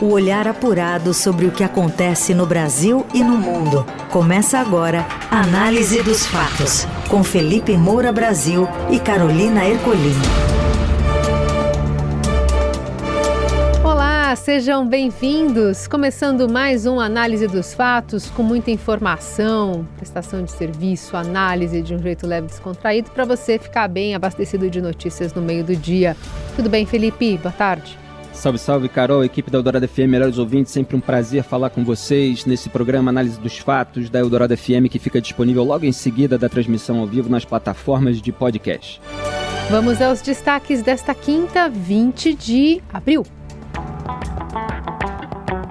[0.00, 3.84] O olhar apurado sobre o que acontece no Brasil e no mundo.
[4.08, 10.14] Começa agora Análise dos Fatos, com Felipe Moura Brasil e Carolina Ercolim.
[13.84, 15.86] Olá, sejam bem-vindos.
[15.86, 21.98] Começando mais um Análise dos Fatos com muita informação, prestação de serviço, análise de um
[21.98, 26.16] jeito leve e descontraído para você ficar bem abastecido de notícias no meio do dia.
[26.56, 27.36] Tudo bem, Felipe?
[27.36, 27.99] Boa tarde.
[28.32, 32.46] Salve, salve, Carol, equipe da Eldorado FM, melhores ouvintes, sempre um prazer falar com vocês
[32.46, 36.48] nesse programa Análise dos Fatos da Eldorado FM, que fica disponível logo em seguida da
[36.48, 39.00] transmissão ao vivo nas plataformas de podcast.
[39.70, 43.24] Vamos aos destaques desta quinta, 20 de abril.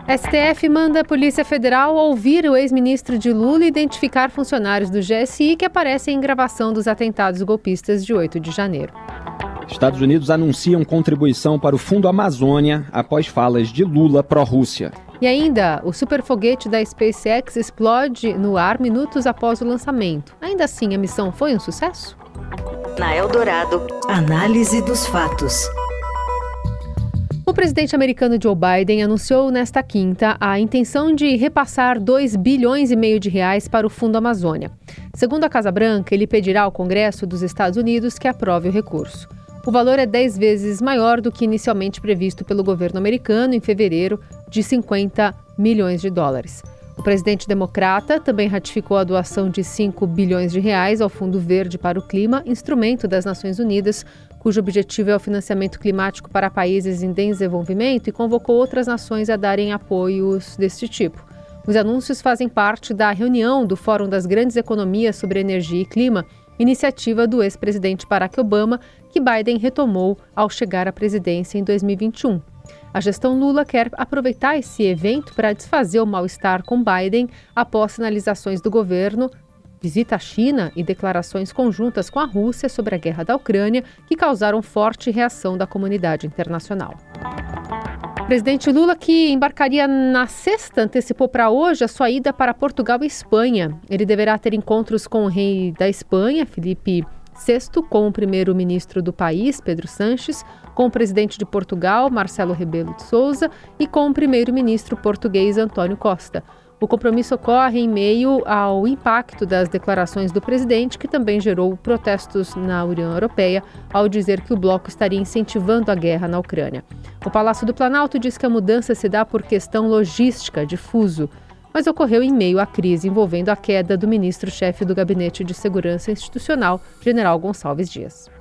[0.10, 5.56] STF manda a Polícia Federal ouvir o ex-ministro de Lula e identificar funcionários do GSI
[5.56, 8.92] que aparecem em gravação dos atentados golpistas de 8 de janeiro.
[9.72, 14.92] Estados Unidos anunciam contribuição para o Fundo Amazônia após falas de Lula pró-Rússia.
[15.22, 20.36] E ainda, o superfoguete da SpaceX explode no ar minutos após o lançamento.
[20.42, 22.18] Ainda assim, a missão foi um sucesso?
[22.98, 25.70] Na Eldorado, análise dos fatos.
[27.46, 32.96] O presidente americano Joe Biden anunciou nesta quinta a intenção de repassar 2 bilhões e
[32.96, 34.72] meio de reais para o Fundo Amazônia.
[35.16, 39.28] Segundo a Casa Branca, ele pedirá ao Congresso dos Estados Unidos que aprove o recurso.
[39.70, 44.20] O valor é 10 vezes maior do que inicialmente previsto pelo governo americano em fevereiro,
[44.50, 46.64] de 50 milhões de dólares.
[46.98, 51.78] O presidente democrata também ratificou a doação de 5 bilhões de reais ao Fundo Verde
[51.78, 54.04] para o Clima, instrumento das Nações Unidas,
[54.40, 59.36] cujo objetivo é o financiamento climático para países em desenvolvimento e convocou outras nações a
[59.36, 61.24] darem apoios deste tipo.
[61.68, 66.26] Os anúncios fazem parte da reunião do Fórum das Grandes Economias sobre Energia e Clima,
[66.60, 68.80] iniciativa do ex-presidente Barack Obama,
[69.10, 72.42] que Biden retomou ao chegar à presidência em 2021.
[72.94, 78.62] A gestão Lula quer aproveitar esse evento para desfazer o mal-estar com Biden após sinalizações
[78.62, 79.32] do governo,
[79.82, 84.16] visita à China e declarações conjuntas com a Rússia sobre a guerra da Ucrânia que
[84.16, 86.98] causaram forte reação da comunidade internacional.
[88.30, 93.08] Presidente Lula, que embarcaria na sexta, antecipou para hoje a sua ida para Portugal e
[93.08, 93.76] Espanha.
[93.90, 97.04] Ele deverá ter encontros com o rei da Espanha, Felipe
[97.44, 100.46] VI, com o primeiro-ministro do país, Pedro Sanches,
[100.76, 105.98] com o presidente de Portugal, Marcelo Rebelo de Souza, e com o primeiro-ministro português, Antônio
[105.98, 106.44] Costa.
[106.82, 112.56] O compromisso ocorre em meio ao impacto das declarações do presidente, que também gerou protestos
[112.56, 116.86] na União Europeia ao dizer que o bloco estaria incentivando a guerra na Ucrânia.
[117.26, 121.30] O Palácio do Planalto diz que a mudança se dá por questão logística de fuso,
[121.74, 126.12] mas ocorreu em meio à crise envolvendo a queda do ministro-chefe do Gabinete de Segurança
[126.12, 128.32] Institucional, General Gonçalves Dias.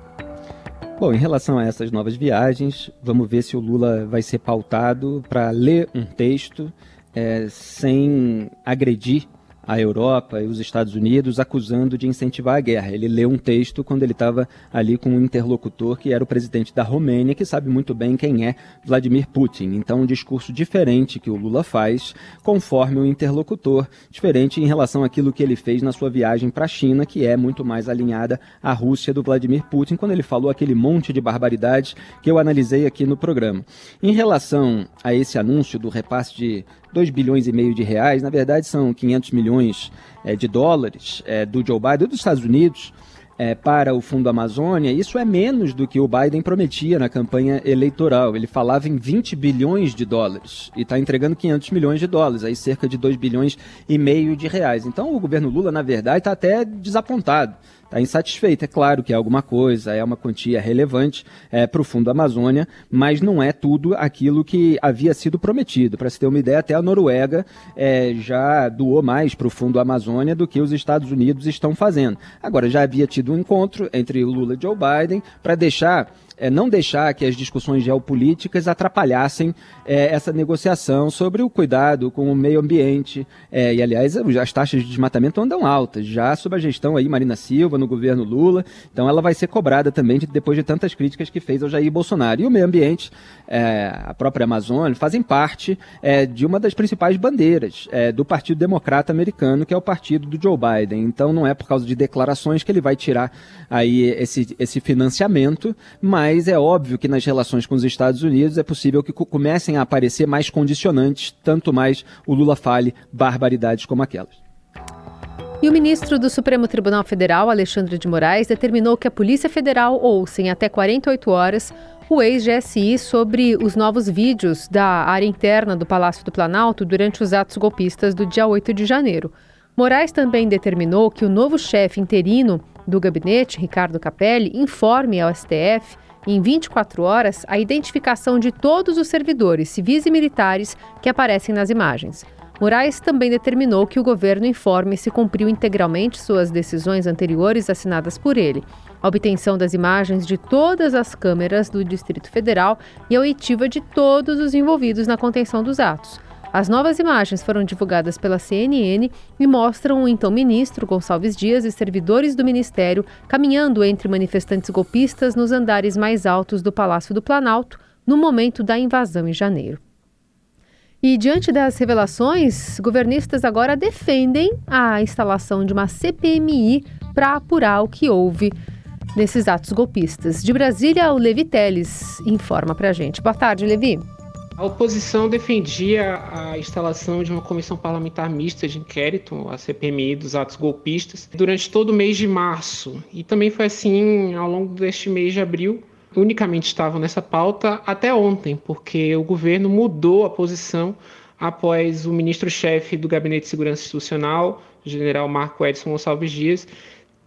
[0.97, 5.23] Bom, em relação a essas novas viagens, vamos ver se o Lula vai ser pautado
[5.27, 6.71] para ler um texto
[7.13, 9.27] é, sem agredir
[9.69, 12.91] a Europa e os Estados Unidos acusando de incentivar a guerra.
[12.91, 16.73] Ele leu um texto quando ele estava ali com um interlocutor que era o presidente
[16.73, 19.75] da Romênia, que sabe muito bem quem é Vladimir Putin.
[19.75, 25.31] Então, um discurso diferente que o Lula faz, conforme o interlocutor, diferente em relação àquilo
[25.31, 28.73] que ele fez na sua viagem para a China, que é muito mais alinhada à
[28.73, 33.05] Rússia do Vladimir Putin, quando ele falou aquele monte de barbaridades que eu analisei aqui
[33.05, 33.63] no programa.
[34.01, 38.29] Em relação a esse anúncio do repasse de 2 bilhões e meio de reais, na
[38.29, 39.91] verdade são 500 milhões
[40.23, 42.93] é, de dólares é, do Joe Biden dos Estados Unidos
[43.39, 47.61] é, para o Fundo Amazônia, isso é menos do que o Biden prometia na campanha
[47.63, 48.35] eleitoral.
[48.35, 52.53] Ele falava em 20 bilhões de dólares e está entregando 500 milhões de dólares, aí
[52.53, 53.57] cerca de 2 bilhões
[53.87, 54.85] e meio de reais.
[54.85, 57.55] Então o governo Lula, na verdade, está até desapontado
[57.89, 58.63] está insatisfeito.
[58.63, 62.67] É claro que é alguma coisa, é uma quantia relevante é, para o Fundo Amazônia,
[62.89, 65.97] mas não é tudo aquilo que havia sido prometido.
[65.97, 67.45] Para se ter uma ideia, até a Noruega
[67.75, 72.17] é, já doou mais para o Fundo Amazônia do que os Estados Unidos estão fazendo.
[72.41, 76.69] Agora, já havia tido um encontro entre Lula e Joe Biden para deixar é, não
[76.69, 79.53] deixar que as discussões geopolíticas atrapalhassem
[79.85, 83.27] é, essa negociação sobre o cuidado com o meio ambiente.
[83.51, 87.35] É, e, aliás, as taxas de desmatamento andam altas, já sob a gestão aí Marina
[87.35, 88.63] Silva, no governo Lula.
[88.91, 91.91] Então, ela vai ser cobrada também de, depois de tantas críticas que fez ao Jair
[91.91, 92.41] Bolsonaro.
[92.41, 93.11] E o meio ambiente,
[93.47, 98.57] é, a própria Amazônia, fazem parte é, de uma das principais bandeiras é, do Partido
[98.57, 101.03] Democrata Americano, que é o partido do Joe Biden.
[101.03, 103.31] Então, não é por causa de declarações que ele vai tirar
[103.69, 108.59] aí esse, esse financiamento, mas mas é óbvio que nas relações com os Estados Unidos
[108.59, 114.03] é possível que comecem a aparecer mais condicionantes, tanto mais o Lula fale barbaridades como
[114.03, 114.35] aquelas.
[115.59, 119.99] E o ministro do Supremo Tribunal Federal, Alexandre de Moraes, determinou que a Polícia Federal
[119.99, 121.73] ouça em até 48 horas
[122.07, 127.33] o ex-GSI sobre os novos vídeos da área interna do Palácio do Planalto durante os
[127.33, 129.33] atos golpistas do dia 8 de janeiro.
[129.75, 135.97] Moraes também determinou que o novo chefe interino do gabinete, Ricardo Capelli, informe ao STF
[136.35, 141.69] em 24 horas a identificação de todos os servidores civis e militares que aparecem nas
[141.69, 142.25] imagens.
[142.61, 148.37] Moraes também determinou que o governo informe se cumpriu integralmente suas decisões anteriores assinadas por
[148.37, 148.63] ele,
[149.01, 152.77] a obtenção das imagens de todas as câmeras do Distrito Federal
[153.09, 156.19] e a oitiva de todos os envolvidos na contenção dos atos.
[156.51, 161.71] As novas imagens foram divulgadas pela CNN e mostram o então ministro Gonçalves Dias e
[161.71, 167.79] servidores do ministério caminhando entre manifestantes golpistas nos andares mais altos do Palácio do Planalto
[168.05, 169.79] no momento da invasão em janeiro.
[171.01, 177.87] E diante das revelações, governistas agora defendem a instalação de uma CPMI para apurar o
[177.87, 178.51] que houve
[179.15, 180.43] nesses atos golpistas.
[180.43, 183.21] De Brasília, o Levi Teles informa para a gente.
[183.21, 183.99] Boa tarde, Levi.
[184.59, 190.35] A oposição defendia a instalação de uma comissão parlamentar mista de inquérito, a CPMI dos
[190.35, 193.01] atos golpistas, durante todo o mês de março.
[193.13, 195.81] E também foi assim ao longo deste mês de abril.
[196.13, 200.93] Unicamente estavam nessa pauta até ontem, porque o governo mudou a posição
[201.39, 206.67] após o ministro-chefe do Gabinete de Segurança Institucional, o general Marco Edson Gonçalves Dias,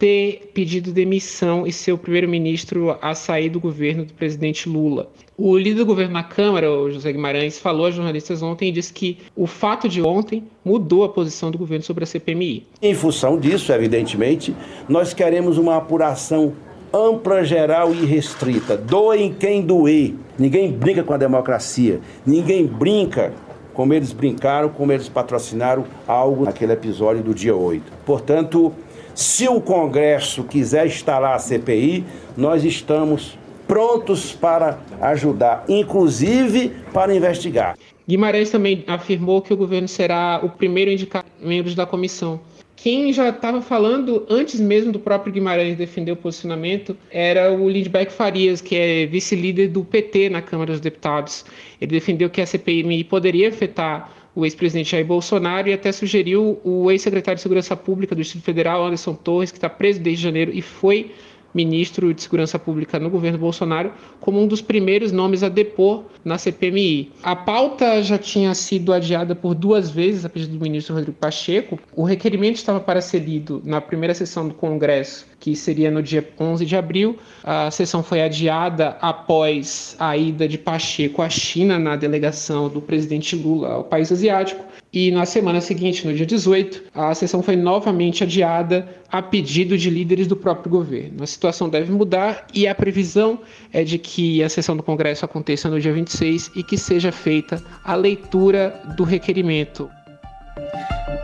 [0.03, 5.09] ter pedido demissão e ser o primeiro-ministro a sair do governo do presidente Lula.
[5.37, 8.91] O líder do governo na Câmara, o José Guimarães, falou a jornalistas ontem e disse
[8.91, 12.67] que o fato de ontem mudou a posição do governo sobre a CPMI.
[12.81, 14.53] Em função disso, evidentemente,
[14.89, 16.51] nós queremos uma apuração
[16.93, 18.75] ampla, geral e restrita.
[18.75, 20.15] Doem quem doer.
[20.37, 22.01] Ninguém brinca com a democracia.
[22.25, 23.31] Ninguém brinca
[23.73, 27.83] como eles brincaram, como eles patrocinaram algo naquele episódio do dia 8.
[28.05, 28.73] Portanto,
[29.15, 32.03] se o Congresso quiser instalar a CPI,
[32.35, 33.37] nós estamos
[33.67, 37.77] prontos para ajudar, inclusive para investigar.
[38.07, 42.39] Guimarães também afirmou que o governo será o primeiro a indicar membros da comissão.
[42.75, 48.11] Quem já estava falando antes mesmo do próprio Guimarães defender o posicionamento era o Lindbeck
[48.11, 51.45] Farias, que é vice-líder do PT na Câmara dos Deputados.
[51.79, 56.89] Ele defendeu que a CPI poderia afetar o ex-presidente Jair Bolsonaro e até sugeriu o
[56.91, 60.61] ex-secretário de Segurança Pública do Distrito Federal, Anderson Torres, que está preso desde janeiro e
[60.61, 61.11] foi
[61.53, 66.37] ministro de Segurança Pública no governo Bolsonaro, como um dos primeiros nomes a depor na
[66.37, 67.11] CPMI.
[67.21, 71.79] A pauta já tinha sido adiada por duas vezes a pedido do ministro Rodrigo Pacheco.
[71.95, 76.27] O requerimento estava para ser lido na primeira sessão do Congresso, que seria no dia
[76.39, 77.17] 11 de abril.
[77.43, 83.35] A sessão foi adiada após a ida de Pacheco à China na delegação do presidente
[83.35, 84.63] Lula ao país asiático.
[84.93, 89.89] E na semana seguinte, no dia 18, a sessão foi novamente adiada a pedido de
[89.89, 91.23] líderes do próprio governo.
[91.23, 93.39] A situação deve mudar e a previsão
[93.71, 97.59] é de que a sessão do Congresso aconteça no dia 26 e que seja feita
[97.83, 99.89] a leitura do requerimento.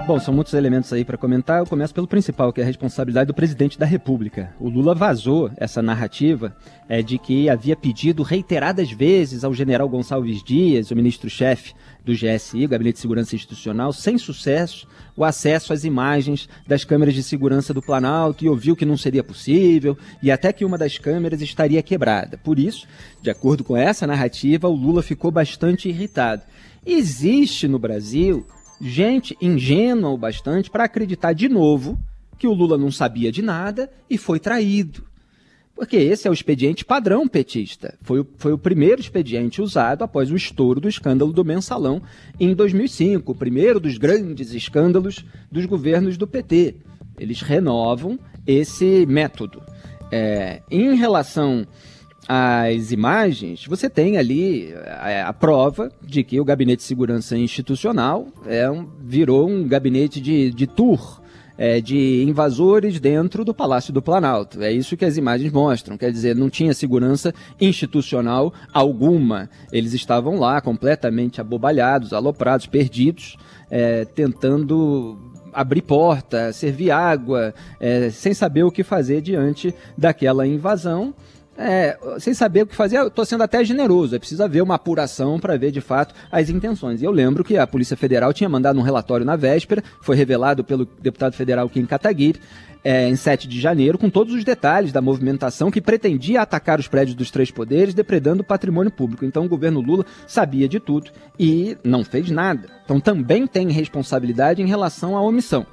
[0.09, 1.59] Bom, são muitos elementos aí para comentar.
[1.59, 4.55] Eu começo pelo principal, que é a responsabilidade do presidente da República.
[4.59, 6.57] O Lula vazou essa narrativa
[6.89, 12.65] é, de que havia pedido reiteradas vezes ao general Gonçalves Dias, o ministro-chefe do GSI,
[12.65, 17.79] Gabinete de Segurança Institucional, sem sucesso, o acesso às imagens das câmeras de segurança do
[17.79, 22.35] Planalto e ouviu que não seria possível e até que uma das câmeras estaria quebrada.
[22.35, 22.87] Por isso,
[23.21, 26.41] de acordo com essa narrativa, o Lula ficou bastante irritado.
[26.83, 28.47] Existe no Brasil
[28.81, 31.99] gente ingênua o bastante para acreditar de novo
[32.37, 35.03] que o Lula não sabia de nada e foi traído.
[35.75, 37.97] Porque esse é o expediente padrão petista.
[38.01, 42.01] Foi o, foi o primeiro expediente usado após o estouro do escândalo do mensalão
[42.37, 46.75] em 2005, o primeiro dos grandes escândalos dos governos do PT.
[47.17, 49.61] Eles renovam esse método.
[50.11, 51.65] É, em relação
[52.31, 58.27] às imagens, você tem ali a, a, prova de que o Gabinete de Segurança Institucional
[58.45, 61.19] é um, virou um gabinete de, de tour
[61.57, 64.61] é, de invasores dentro do Palácio do Planalto.
[64.61, 65.97] É isso que as imagens mostram.
[65.97, 69.49] Quer dizer, não tinha segurança institucional alguma.
[69.71, 73.37] Eles estavam lá completamente abobalhados, aloprados, perdidos,
[73.71, 75.17] é, tentando
[75.51, 81.15] abrir porta, servir água, é, sem saber o que fazer diante daquela invasão
[81.59, 84.15] é, sem saber o que fazer, tô sendo até generoso.
[84.15, 87.01] É preciso haver uma apuração para ver de fato as intenções.
[87.01, 90.63] E eu lembro que a Polícia Federal tinha mandado um relatório na véspera, foi revelado
[90.63, 92.39] pelo deputado federal Kim Kataguiri,
[92.81, 96.87] é, em 7 de janeiro, com todos os detalhes da movimentação que pretendia atacar os
[96.87, 99.25] prédios dos três poderes, depredando o patrimônio público.
[99.25, 102.69] Então o governo Lula sabia de tudo e não fez nada.
[102.85, 105.65] Então também tem responsabilidade em relação à omissão.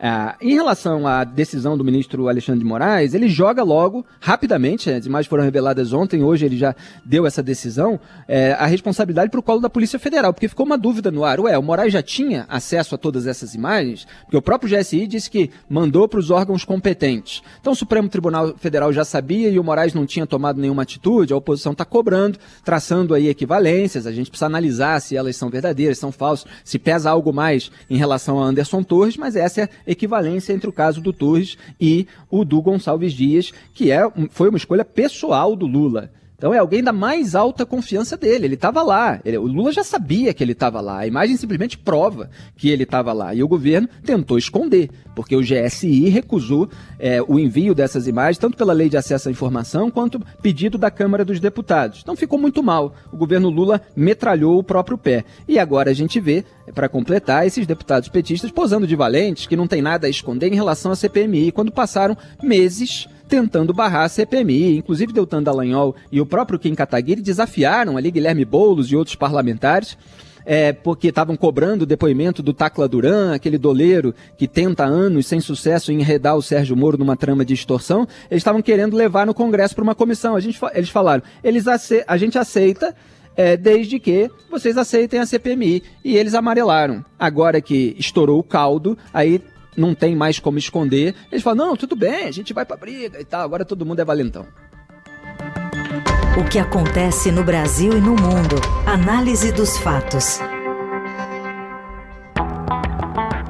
[0.00, 5.06] Ah, em relação à decisão do ministro Alexandre de Moraes, ele joga logo, rapidamente, as
[5.06, 6.74] imagens foram reveladas ontem, hoje ele já
[7.04, 10.78] deu essa decisão, é, a responsabilidade para o colo da Polícia Federal, porque ficou uma
[10.78, 11.40] dúvida no ar.
[11.40, 14.06] Ué, o Moraes já tinha acesso a todas essas imagens?
[14.22, 17.42] Porque o próprio GSI disse que mandou para os órgãos competentes.
[17.60, 21.32] Então o Supremo Tribunal Federal já sabia e o Moraes não tinha tomado nenhuma atitude,
[21.32, 25.98] a oposição está cobrando, traçando aí equivalências, a gente precisa analisar se elas são verdadeiras,
[25.98, 30.52] são falsas, se pesa algo mais em relação a Anderson Torres, mas essa é equivalência
[30.52, 34.84] entre o caso do Torres e o do Gonçalves Dias, que é, foi uma escolha
[34.84, 36.12] pessoal do Lula.
[36.38, 38.46] Então é alguém da mais alta confiança dele.
[38.46, 39.20] Ele estava lá.
[39.24, 40.98] Ele, o Lula já sabia que ele estava lá.
[40.98, 43.34] A imagem simplesmente prova que ele estava lá.
[43.34, 48.56] E o governo tentou esconder, porque o GSI recusou é, o envio dessas imagens, tanto
[48.56, 52.02] pela lei de acesso à informação, quanto pedido da Câmara dos Deputados.
[52.04, 52.94] Então ficou muito mal.
[53.12, 55.24] O governo Lula metralhou o próprio pé.
[55.48, 59.66] E agora a gente vê, para completar, esses deputados petistas posando de valentes, que não
[59.66, 64.78] tem nada a esconder em relação à CPMI, quando passaram meses tentando barrar a CPMI.
[64.78, 69.96] Inclusive, Deltan Dallagnol e o próprio Kim Kataguiri desafiaram ali Guilherme Boulos e outros parlamentares.
[70.50, 75.40] É, porque estavam cobrando o depoimento do Tacla Duran, aquele doleiro que tenta anos sem
[75.40, 79.74] sucesso enredar o Sérgio Moro numa trama de extorsão, eles estavam querendo levar no Congresso
[79.74, 80.34] para uma comissão.
[80.34, 81.66] A gente, eles falaram, eles
[82.06, 82.94] a gente aceita
[83.38, 85.84] é, desde que vocês aceitem a CPMI.
[86.04, 87.04] E eles amarelaram.
[87.16, 89.40] Agora que estourou o caldo, aí
[89.76, 93.20] não tem mais como esconder, eles falam: não, tudo bem, a gente vai pra briga
[93.20, 94.46] e tal, agora todo mundo é valentão.
[96.38, 98.56] O que acontece no Brasil e no mundo.
[98.86, 100.40] Análise dos fatos.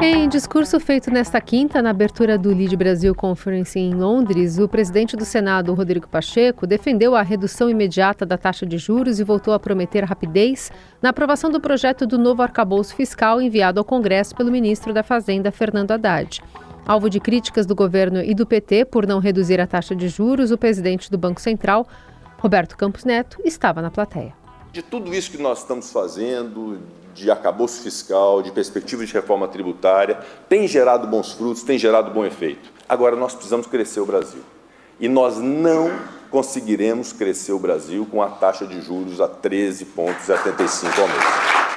[0.01, 5.17] Em discurso feito nesta quinta, na abertura do Lead Brasil Conference em Londres, o presidente
[5.17, 9.59] do Senado, Rodrigo Pacheco, defendeu a redução imediata da taxa de juros e voltou a
[9.59, 10.71] prometer rapidez
[11.03, 15.51] na aprovação do projeto do novo arcabouço fiscal enviado ao Congresso pelo ministro da Fazenda,
[15.51, 16.43] Fernando Haddad.
[16.87, 20.53] Alvo de críticas do governo e do PT por não reduzir a taxa de juros,
[20.53, 21.89] o presidente do Banco Central,
[22.39, 24.38] Roberto Campos Neto, estava na plateia.
[24.73, 26.79] De tudo isso que nós estamos fazendo,
[27.15, 32.25] de arcabouço fiscal, de perspectiva de reforma tributária, tem gerado bons frutos, tem gerado bom
[32.25, 32.71] efeito.
[32.87, 34.43] Agora nós precisamos crescer o Brasil.
[35.01, 35.91] E nós não
[36.31, 41.25] conseguiremos crescer o Brasil com a taxa de juros a 13,75 ao mês.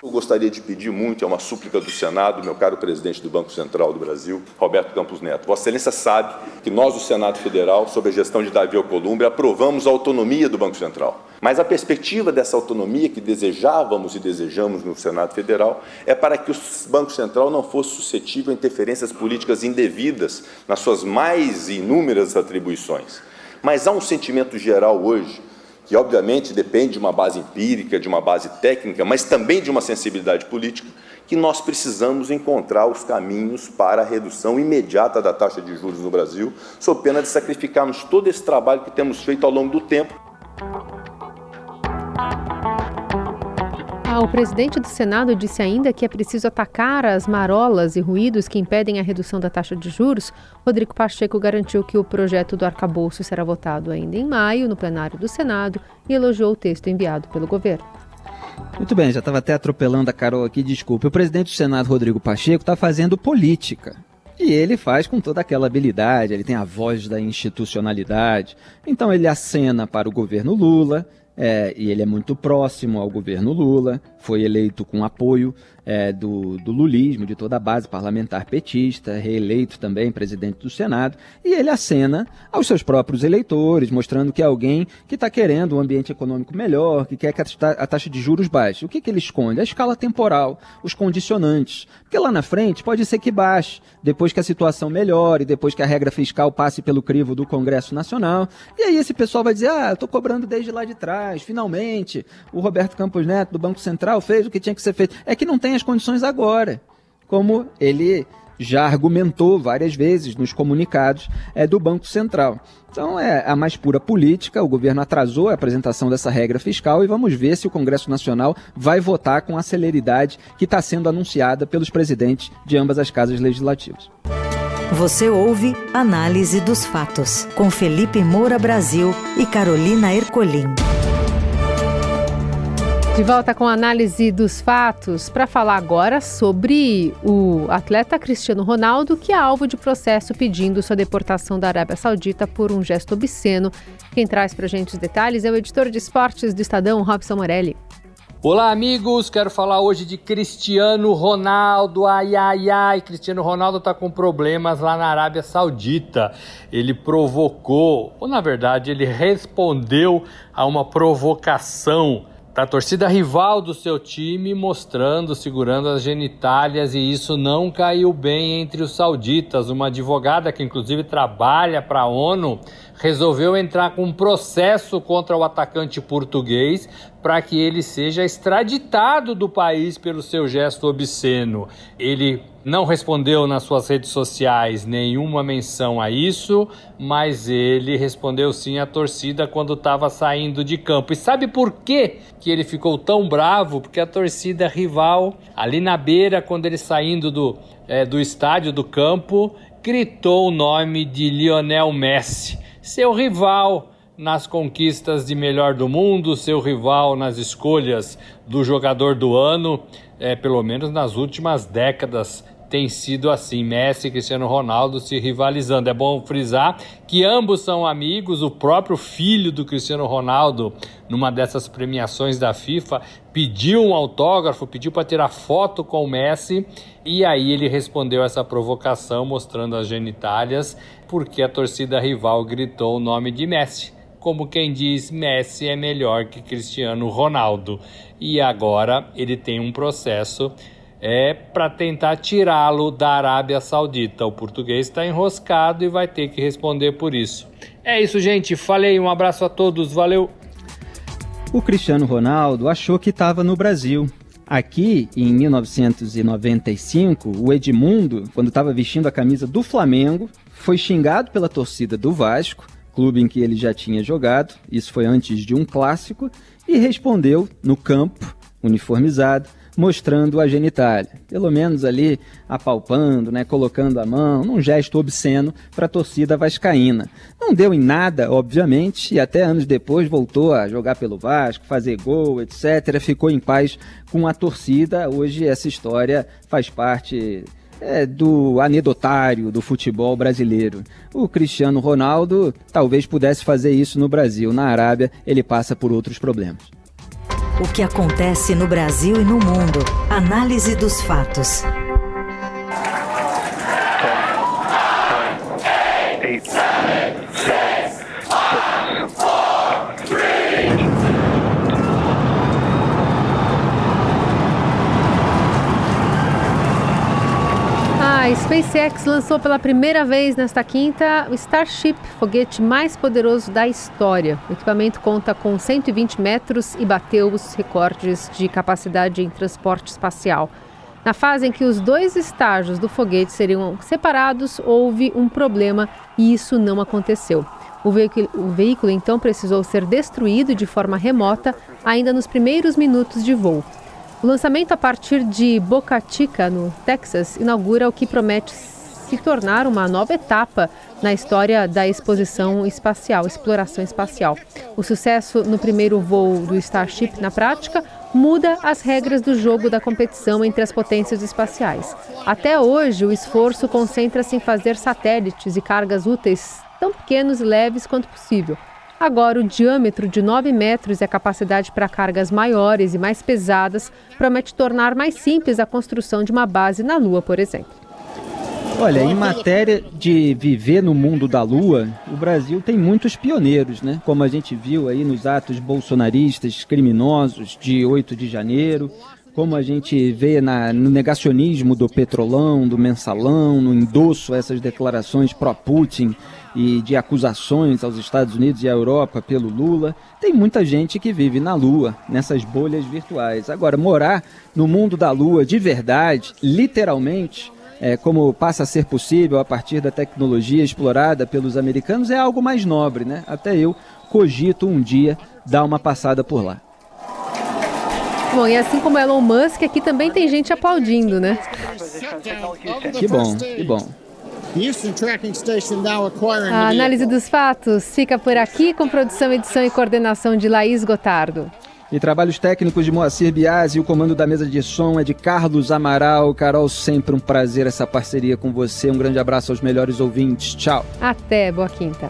[0.04, 3.52] Eu gostaria de pedir muito, é uma súplica do Senado, meu caro presidente do Banco
[3.52, 5.46] Central do Brasil, Roberto Campos Neto.
[5.46, 6.34] Vossa Excelência sabe
[6.64, 10.58] que nós, do Senado Federal, sob a gestão de Davi Alcolumbre, aprovamos a autonomia do
[10.58, 11.31] Banco Central.
[11.42, 16.52] Mas a perspectiva dessa autonomia que desejávamos e desejamos no Senado Federal é para que
[16.52, 16.56] o
[16.88, 23.24] Banco Central não fosse suscetível a interferências políticas indevidas nas suas mais inúmeras atribuições.
[23.64, 25.42] Mas há um sentimento geral hoje
[25.88, 29.82] que obviamente depende de uma base empírica, de uma base técnica, mas também de uma
[29.82, 30.88] sensibilidade política,
[31.28, 36.10] que nós precisamos encontrar os caminhos para a redução imediata da taxa de juros no
[36.10, 40.14] Brasil, sob pena de sacrificarmos todo esse trabalho que temos feito ao longo do tempo.
[44.06, 48.48] Ah, o presidente do Senado disse ainda que é preciso atacar as marolas e ruídos
[48.48, 50.34] que impedem a redução da taxa de juros.
[50.66, 55.18] Rodrigo Pacheco garantiu que o projeto do arcabouço será votado ainda em maio no plenário
[55.18, 57.86] do Senado e elogiou o texto enviado pelo governo.
[58.78, 61.08] Muito bem, já estava até atropelando a Carol aqui, desculpe.
[61.08, 63.96] O presidente do Senado, Rodrigo Pacheco, está fazendo política.
[64.40, 68.58] E ele faz com toda aquela habilidade, ele tem a voz da institucionalidade.
[68.86, 71.08] Então ele acena para o governo Lula,
[71.44, 76.58] é, e ele é muito próximo ao governo Lula, foi eleito com apoio é, do,
[76.58, 81.70] do, lulismo, de toda a base parlamentar petista, reeleito também presidente do Senado, e ele
[81.70, 86.56] acena aos seus próprios eleitores, mostrando que é alguém que está querendo um ambiente econômico
[86.56, 88.86] melhor, que quer que a taxa de juros baixe.
[88.86, 89.60] O que, que ele esconde?
[89.60, 91.88] A escala temporal, os condicionantes.
[92.04, 95.82] Porque lá na frente pode ser que baixe, depois que a situação melhore, depois que
[95.82, 98.48] a regra fiscal passe pelo crivo do Congresso Nacional.
[98.78, 102.60] E aí esse pessoal vai dizer: ah, estou cobrando desde lá de trás, finalmente, o
[102.60, 105.16] Roberto Campos Neto, do Banco Central, fez o que tinha que ser feito.
[105.26, 106.82] É que não tem as condições agora.
[107.28, 108.26] Como ele
[108.62, 112.60] já argumentou várias vezes nos comunicados é, do Banco Central.
[112.92, 117.08] Então é a mais pura política, o governo atrasou a apresentação dessa regra fiscal e
[117.08, 121.66] vamos ver se o Congresso Nacional vai votar com a celeridade que está sendo anunciada
[121.66, 124.12] pelos presidentes de ambas as casas legislativas.
[124.92, 130.66] Você ouve Análise dos Fatos, com Felipe Moura Brasil e Carolina Ercolim.
[133.16, 139.18] De volta com a análise dos fatos para falar agora sobre o atleta Cristiano Ronaldo,
[139.18, 143.70] que é alvo de processo pedindo sua deportação da Arábia Saudita por um gesto obsceno.
[144.14, 147.76] Quem traz para gente os detalhes é o editor de esportes do Estadão, Robson Morelli.
[148.42, 149.30] Olá, amigos.
[149.30, 152.08] Quero falar hoje de Cristiano Ronaldo.
[152.08, 153.02] Ai, ai, ai.
[153.02, 156.34] Cristiano Ronaldo está com problemas lá na Arábia Saudita.
[156.72, 163.98] Ele provocou, ou na verdade, ele respondeu a uma provocação da torcida rival do seu
[163.98, 169.70] time, mostrando, segurando as genitálias, e isso não caiu bem entre os sauditas.
[169.70, 172.60] Uma advogada que, inclusive, trabalha para a ONU
[172.96, 176.90] resolveu entrar com um processo contra o atacante português
[177.22, 181.70] para que ele seja extraditado do país pelo seu gesto obsceno.
[181.98, 188.80] Ele não respondeu nas suas redes sociais nenhuma menção a isso, mas ele respondeu sim
[188.80, 191.14] à torcida quando estava saindo de campo.
[191.14, 193.82] E sabe por quê que ele ficou tão bravo?
[193.82, 198.84] Porque a torcida rival, ali na beira, quando ele saindo do, é, do estádio, do
[198.84, 203.92] campo, gritou o nome de Lionel Messi seu rival
[204.22, 209.82] nas conquistas de melhor do mundo, seu rival nas escolhas do jogador do ano,
[210.20, 215.90] é, pelo menos nas últimas décadas tem sido assim, Messi e Cristiano Ronaldo se rivalizando.
[215.90, 220.72] É bom frisar que ambos são amigos, o próprio filho do Cristiano Ronaldo,
[221.10, 223.02] numa dessas premiações da FIFA,
[223.34, 226.64] pediu um autógrafo, pediu para tirar foto com o Messi,
[227.04, 233.00] e aí ele respondeu essa provocação mostrando as genitálias, porque a torcida rival gritou o
[233.00, 237.80] nome de Messi como quem diz Messi é melhor que Cristiano Ronaldo.
[238.20, 240.54] E agora ele tem um processo
[241.02, 244.24] é para tentar tirá-lo da Arábia Saudita.
[244.24, 247.50] O português está enroscado e vai ter que responder por isso.
[247.84, 248.56] É isso, gente.
[248.56, 250.30] Falei, um abraço a todos, valeu.
[251.52, 254.08] O Cristiano Ronaldo achou que estava no Brasil.
[254.46, 261.50] Aqui, em 1995, o Edmundo, quando estava vestindo a camisa do Flamengo, foi xingado pela
[261.50, 265.66] torcida do Vasco, clube em que ele já tinha jogado, isso foi antes de um
[265.66, 266.30] clássico,
[266.68, 274.06] e respondeu no campo, uniformizado, mostrando a genitália, pelo menos ali apalpando, né, colocando a
[274.06, 277.10] mão, num gesto obsceno para a torcida vascaína.
[277.40, 281.98] Não deu em nada, obviamente, e até anos depois voltou a jogar pelo Vasco, fazer
[282.02, 283.00] gol, etc.
[283.00, 283.80] Ficou em paz
[284.12, 285.10] com a torcida.
[285.10, 287.46] Hoje essa história faz parte
[287.82, 290.84] é, do anedotário do futebol brasileiro.
[291.14, 294.54] O Cristiano Ronaldo talvez pudesse fazer isso no Brasil.
[294.54, 296.62] Na Arábia, ele passa por outros problemas.
[297.60, 299.80] O que acontece no Brasil e no mundo.
[300.10, 301.64] Análise dos fatos.
[318.32, 324.40] A SpaceX lançou pela primeira vez nesta quinta o Starship, foguete mais poderoso da história.
[324.50, 330.50] O equipamento conta com 120 metros e bateu os recordes de capacidade em transporte espacial.
[331.04, 336.34] Na fase em que os dois estágios do foguete seriam separados, houve um problema e
[336.34, 337.46] isso não aconteceu.
[337.84, 343.26] O veículo, o veículo então precisou ser destruído de forma remota ainda nos primeiros minutos
[343.26, 343.62] de voo.
[344.24, 349.66] O lançamento a partir de Boca Chica, no Texas, inaugura o que promete se tornar
[349.66, 350.70] uma nova etapa
[351.02, 354.38] na história da exposição espacial, exploração espacial.
[354.78, 359.82] O sucesso no primeiro voo do Starship na prática muda as regras do jogo da
[359.82, 361.96] competição entre as potências espaciais.
[362.24, 367.88] Até hoje, o esforço concentra-se em fazer satélites e cargas úteis tão pequenos e leves
[367.88, 368.56] quanto possível.
[369.02, 373.92] Agora, o diâmetro de 9 metros e a capacidade para cargas maiores e mais pesadas
[374.16, 377.74] promete tornar mais simples a construção de uma base na Lua, por exemplo.
[378.80, 384.00] Olha, em matéria de viver no mundo da Lua, o Brasil tem muitos pioneiros, né?
[384.06, 388.92] Como a gente viu aí nos atos bolsonaristas criminosos de 8 de janeiro,
[389.34, 394.60] como a gente vê na, no negacionismo do petrolão, do mensalão, no endosso a essas
[394.60, 396.16] declarações pró-Putin
[396.54, 401.14] e de acusações aos Estados Unidos e à Europa pelo Lula, tem muita gente que
[401.14, 403.50] vive na Lua, nessas bolhas virtuais.
[403.50, 404.22] Agora, morar
[404.54, 409.80] no mundo da Lua de verdade, literalmente, é, como passa a ser possível a partir
[409.80, 413.24] da tecnologia explorada pelos americanos, é algo mais nobre, né?
[413.26, 413.74] Até eu
[414.10, 416.62] cogito um dia dar uma passada por lá.
[418.34, 421.38] Bom, e assim como Elon Musk, aqui também tem gente aplaudindo, né?
[422.94, 423.88] Que bom, que bom.
[426.52, 431.50] A análise dos fatos fica por aqui com produção, edição e coordenação de Laís Gotardo.
[431.92, 435.72] E trabalhos técnicos de Moacir Biasi, o comando da mesa de som é de Carlos
[435.72, 436.34] Amaral.
[436.34, 438.90] Carol, sempre um prazer essa parceria com você.
[438.90, 440.56] Um grande abraço aos melhores ouvintes.
[440.56, 440.86] Tchau.
[441.02, 442.10] Até, boa quinta.